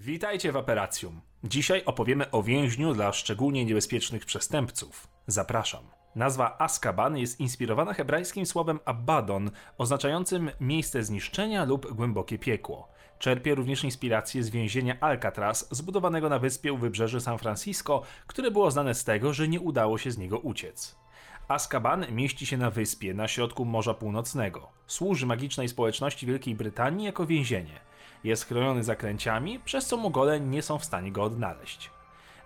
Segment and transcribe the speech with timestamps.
[0.00, 1.20] Witajcie w Operacjum.
[1.44, 5.08] Dzisiaj opowiemy o więźniu dla szczególnie niebezpiecznych przestępców.
[5.26, 5.84] Zapraszam.
[6.14, 12.88] Nazwa Azkaban jest inspirowana hebrajskim słowem Abaddon, oznaczającym miejsce zniszczenia lub głębokie piekło.
[13.18, 18.70] Czerpie również inspirację z więzienia Alcatraz, zbudowanego na wyspie u wybrzeży San Francisco, które było
[18.70, 20.96] znane z tego, że nie udało się z niego uciec.
[21.48, 24.68] Azkaban mieści się na wyspie na środku Morza Północnego.
[24.86, 27.88] Służy magicznej społeczności Wielkiej Brytanii jako więzienie.
[28.24, 31.90] Jest chroniony zakręciami, przez co Mogole nie są w stanie go odnaleźć.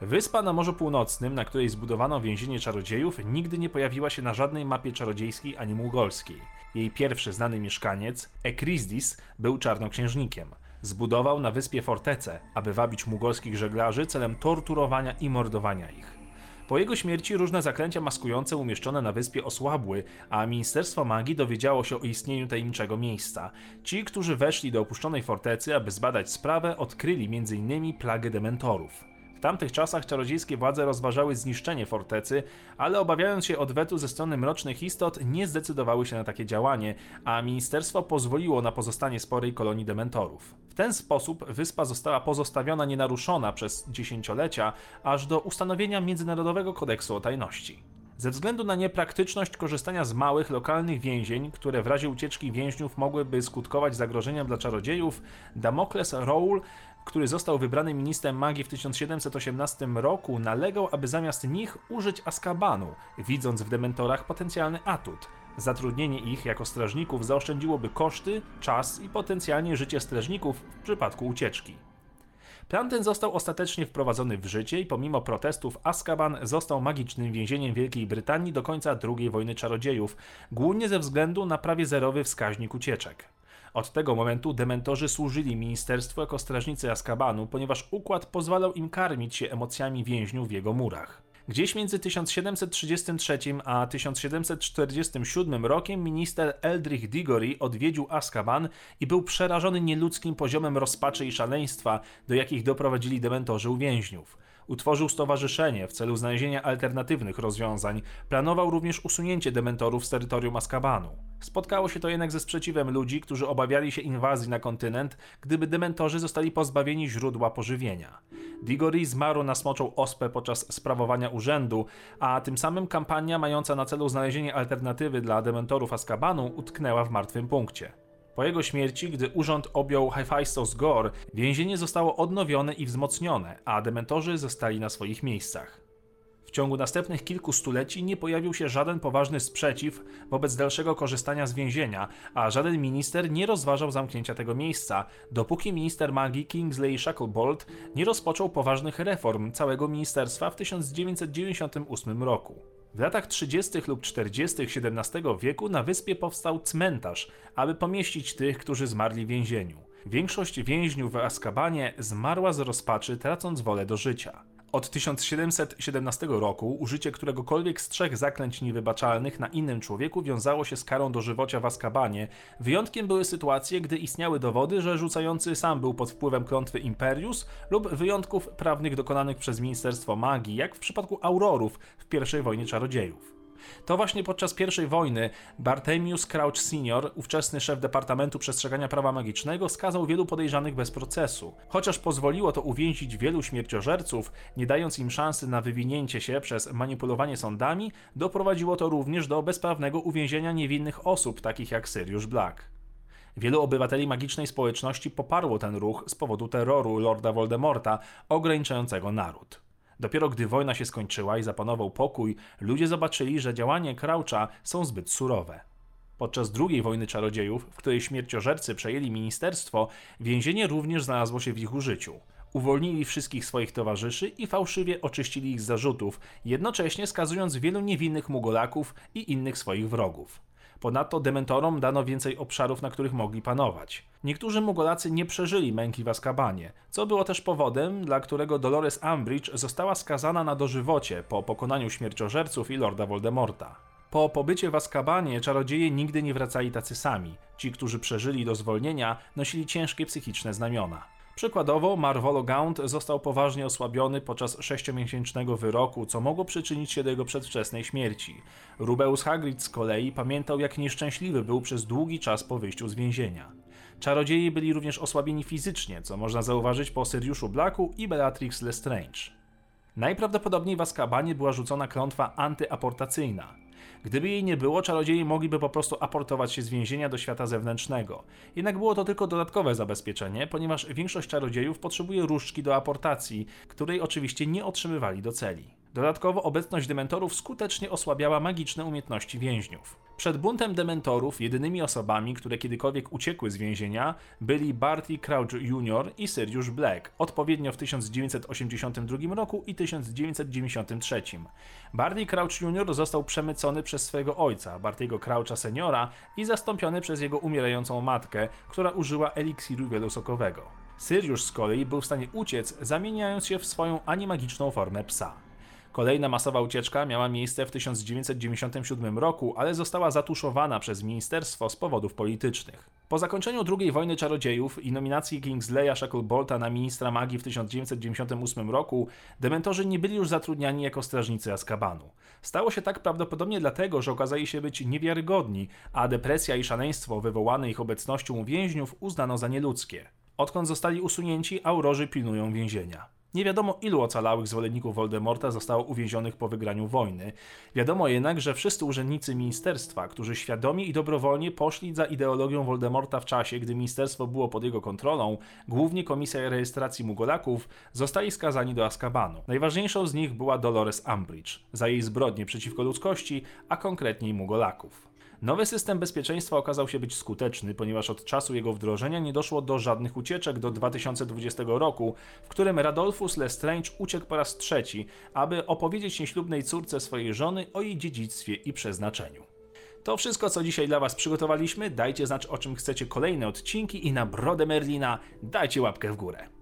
[0.01, 4.65] Wyspa na Morzu Północnym, na której zbudowano więzienie czarodziejów, nigdy nie pojawiła się na żadnej
[4.65, 6.43] mapie czarodziejskiej ani mugolskiej.
[6.75, 10.49] Jej pierwszy znany mieszkaniec, Ekrizdis, był czarnoksiężnikiem.
[10.83, 16.22] Zbudował na wyspie fortecę, aby wabić mugolskich żeglarzy celem torturowania i mordowania ich.
[16.69, 21.97] Po jego śmierci różne zaklęcia maskujące umieszczone na wyspie osłabły, a Ministerstwo Magii dowiedziało się
[21.97, 23.51] o istnieniu tajemniczego miejsca.
[23.85, 27.93] Ci, którzy weszli do opuszczonej fortecy, aby zbadać sprawę, odkryli m.in.
[27.93, 29.12] plagę dementorów.
[29.43, 32.43] Tamtych czasach czarodziejskie władze rozważały zniszczenie fortecy,
[32.77, 36.95] ale obawiając się odwetu ze strony mrocznych istot, nie zdecydowały się na takie działanie,
[37.25, 40.55] a ministerstwo pozwoliło na pozostanie sporej kolonii dementorów.
[40.69, 44.73] W ten sposób wyspa została pozostawiona nienaruszona przez dziesięciolecia,
[45.03, 47.92] aż do ustanowienia Międzynarodowego Kodeksu o Tajności.
[48.23, 53.43] Ze względu na niepraktyczność korzystania z małych, lokalnych więzień, które w razie ucieczki więźniów mogłyby
[53.43, 55.23] skutkować zagrożeniem dla czarodziejów,
[55.57, 56.61] Damokles Rowell,
[57.05, 63.63] który został wybrany ministrem magii w 1718 roku, nalegał, aby zamiast nich użyć Azkabanu, widząc
[63.63, 65.29] w dementorach potencjalny atut.
[65.57, 71.77] Zatrudnienie ich jako strażników zaoszczędziłoby koszty, czas i potencjalnie życie strażników w przypadku ucieczki.
[72.69, 78.07] Plan ten został ostatecznie wprowadzony w życie i pomimo protestów Azkaban został magicznym więzieniem Wielkiej
[78.07, 80.17] Brytanii do końca II wojny czarodziejów,
[80.53, 83.25] głównie ze względu na prawie zerowy wskaźnik ucieczek.
[83.75, 89.51] Od tego momentu dementorzy służyli ministerstwu jako strażnicy Azkabanu, ponieważ układ pozwalał im karmić się
[89.51, 91.23] emocjami więźniów w jego murach.
[91.49, 98.69] Gdzieś między 1733 a 1747 rokiem minister Eldrich Diggory odwiedził Azkaban
[99.01, 104.39] i był przerażony nieludzkim poziomem rozpaczy i szaleństwa, do jakich doprowadzili dementorzy uwięźniów.
[104.67, 108.03] Utworzył stowarzyszenie w celu znalezienia alternatywnych rozwiązań.
[108.29, 111.09] Planował również usunięcie dementorów z terytorium Azkabanu.
[111.41, 116.19] Spotkało się to jednak ze sprzeciwem ludzi, którzy obawiali się inwazji na kontynent, gdyby dementorzy
[116.19, 118.19] zostali pozbawieni źródła pożywienia.
[118.63, 121.87] Diggory zmarł na smoczą ospę podczas sprawowania urzędu,
[122.21, 127.49] a tym samym kampania mająca na celu znalezienie alternatywy dla dementorów Azkabanu utknęła w martwym
[127.49, 128.02] punkcie.
[128.35, 134.39] Po jego śmierci, gdy urząd objął Hephaistos Gore, więzienie zostało odnowione i wzmocnione, a dementorzy
[134.39, 135.81] zostali na swoich miejscach.
[136.45, 141.55] W ciągu następnych kilku stuleci nie pojawił się żaden poważny sprzeciw wobec dalszego korzystania z
[141.55, 147.67] więzienia, a żaden minister nie rozważał zamknięcia tego miejsca, dopóki minister magii Kingsley Shacklebolt
[147.97, 152.72] nie rozpoczął poważnych reform całego ministerstwa w 1998 roku.
[152.95, 153.79] W latach 30.
[153.87, 154.63] lub 40.
[154.63, 159.77] XVII wieku na wyspie powstał cmentarz, aby pomieścić tych, którzy zmarli w więzieniu.
[160.07, 164.45] Większość więźniów w Azkabanie zmarła z rozpaczy, tracąc wolę do życia.
[164.73, 170.85] Od 1717 roku użycie któregokolwiek z trzech zaklęć niewybaczalnych na innym człowieku wiązało się z
[170.85, 172.29] karą dożywocia w Azkabanie.
[172.61, 177.89] Wyjątkiem były sytuacje, gdy istniały dowody, że rzucający sam był pod wpływem klątwy Imperius lub
[177.89, 183.42] wyjątków prawnych dokonanych przez Ministerstwo Magii, jak w przypadku Aurorów w I wojnie czarodziejów.
[183.87, 190.07] To właśnie podczas I wojny Bartemius Crouch Sr., ówczesny szef Departamentu Przestrzegania Prawa Magicznego, skazał
[190.07, 191.55] wielu podejrzanych bez procesu.
[191.69, 197.37] Chociaż pozwoliło to uwięzić wielu śmierciożerców, nie dając im szansy na wywinięcie się przez manipulowanie
[197.37, 202.73] sądami, doprowadziło to również do bezprawnego uwięzienia niewinnych osób, takich jak Sirius Black.
[203.37, 207.99] Wielu obywateli magicznej społeczności poparło ten ruch z powodu terroru Lorda Voldemorta,
[208.29, 209.62] ograniczającego naród.
[210.03, 215.11] Dopiero gdy wojna się skończyła i zapanował pokój, ludzie zobaczyli, że działania Croucha są zbyt
[215.11, 215.61] surowe.
[216.19, 219.89] Podczas II wojny czarodziejów, w której śmierciożercy przejęli ministerstwo,
[220.21, 222.21] więzienie również znalazło się w ich użyciu.
[222.53, 228.95] Uwolnili wszystkich swoich towarzyszy i fałszywie oczyścili ich z zarzutów, jednocześnie skazując wielu niewinnych mugolaków
[229.15, 230.41] i innych swoich wrogów.
[230.83, 234.05] Ponadto dementorom dano więcej obszarów, na których mogli panować.
[234.25, 239.51] Niektórzy Mugolacy nie przeżyli męki w Azkabanie, co było też powodem, dla którego Dolores Umbridge
[239.55, 243.77] została skazana na dożywocie po pokonaniu śmierciożerców i Lorda Voldemorta.
[244.11, 247.35] Po pobycie w Azkabanie czarodzieje nigdy nie wracali tacy sami.
[247.57, 251.05] Ci, którzy przeżyli do zwolnienia, nosili ciężkie psychiczne znamiona.
[251.35, 257.25] Przykładowo, Marvolo Gaunt został poważnie osłabiony podczas sześciomiesięcznego wyroku, co mogło przyczynić się do jego
[257.25, 258.43] przedwczesnej śmierci.
[258.79, 263.53] Rubeus Hagrid z kolei pamiętał, jak nieszczęśliwy był przez długi czas po wyjściu z więzienia.
[264.01, 269.42] Czarodzieje byli również osłabieni fizycznie, co można zauważyć po Syriuszu Blacku i Bellatrix Lestrange.
[269.97, 273.55] Najprawdopodobniej w Azkabanie była rzucona klątwa antyaportacyjna.
[274.05, 278.25] Gdyby jej nie było, czarodzieje mogliby po prostu aportować się z więzienia do świata zewnętrznego.
[278.57, 284.47] Jednak było to tylko dodatkowe zabezpieczenie, ponieważ większość czarodziejów potrzebuje różdżki do aportacji, której oczywiście
[284.47, 285.82] nie otrzymywali do celi.
[285.95, 289.97] Dodatkowo obecność dementorów skutecznie osłabiała magiczne umiejętności więźniów.
[290.17, 296.13] Przed buntem dementorów jedynymi osobami, które kiedykolwiek uciekły z więzienia, byli Barty Crouch Jr.
[296.19, 301.23] i Sirius Black, odpowiednio w 1982 roku i 1993.
[301.95, 302.95] Barty Crouch Jr.
[302.95, 308.91] został przemycony przez swojego ojca, Bartiego Croucha seniora i zastąpiony przez jego umierającą matkę, która
[308.91, 310.63] użyła eliksiru wielosokowego.
[311.09, 315.52] Sirius z kolei był w stanie uciec, zamieniając się w swoją animagiczną formę psa.
[315.93, 322.15] Kolejna masowa ucieczka miała miejsce w 1997 roku, ale została zatuszowana przez ministerstwo z powodów
[322.15, 322.91] politycznych.
[323.09, 329.09] Po zakończeniu II wojny czarodziejów i nominacji Kingsleya Shacklebolta na ministra magii w 1998 roku,
[329.41, 332.11] dementorzy nie byli już zatrudniani jako strażnicy Azkabanu.
[332.43, 337.71] Stało się tak prawdopodobnie dlatego, że okazali się być niewiarygodni, a depresja i szaleństwo wywołane
[337.71, 340.07] ich obecnością więźniów uznano za nieludzkie.
[340.37, 343.12] Odkąd zostali usunięci, aurorzy pilnują więzienia.
[343.35, 347.33] Nie wiadomo ilu ocalałych zwolenników Voldemorta zostało uwięzionych po wygraniu wojny.
[347.75, 353.25] Wiadomo jednak, że wszyscy urzędnicy ministerstwa, którzy świadomie i dobrowolnie poszli za ideologią Voldemorta w
[353.25, 355.39] czasie, gdy ministerstwo było pod jego kontrolą,
[355.69, 359.43] głównie Komisja Rejestracji Mugolaków, zostali skazani do Azkabanu.
[359.49, 365.12] Najważniejszą z nich była Dolores Umbridge za jej zbrodnie przeciwko ludzkości, a konkretniej Mugolaków.
[365.43, 369.79] Nowy system bezpieczeństwa okazał się być skuteczny, ponieważ od czasu jego wdrożenia nie doszło do
[369.79, 376.21] żadnych ucieczek do 2020 roku, w którym Radolfus Lestrange uciekł po raz trzeci, aby opowiedzieć
[376.21, 379.43] nieślubnej córce swojej żony o jej dziedzictwie i przeznaczeniu.
[380.05, 381.91] To wszystko, co dzisiaj dla Was przygotowaliśmy.
[381.91, 386.62] Dajcie znać, o czym chcecie kolejne odcinki i na brodę Merlina dajcie łapkę w górę.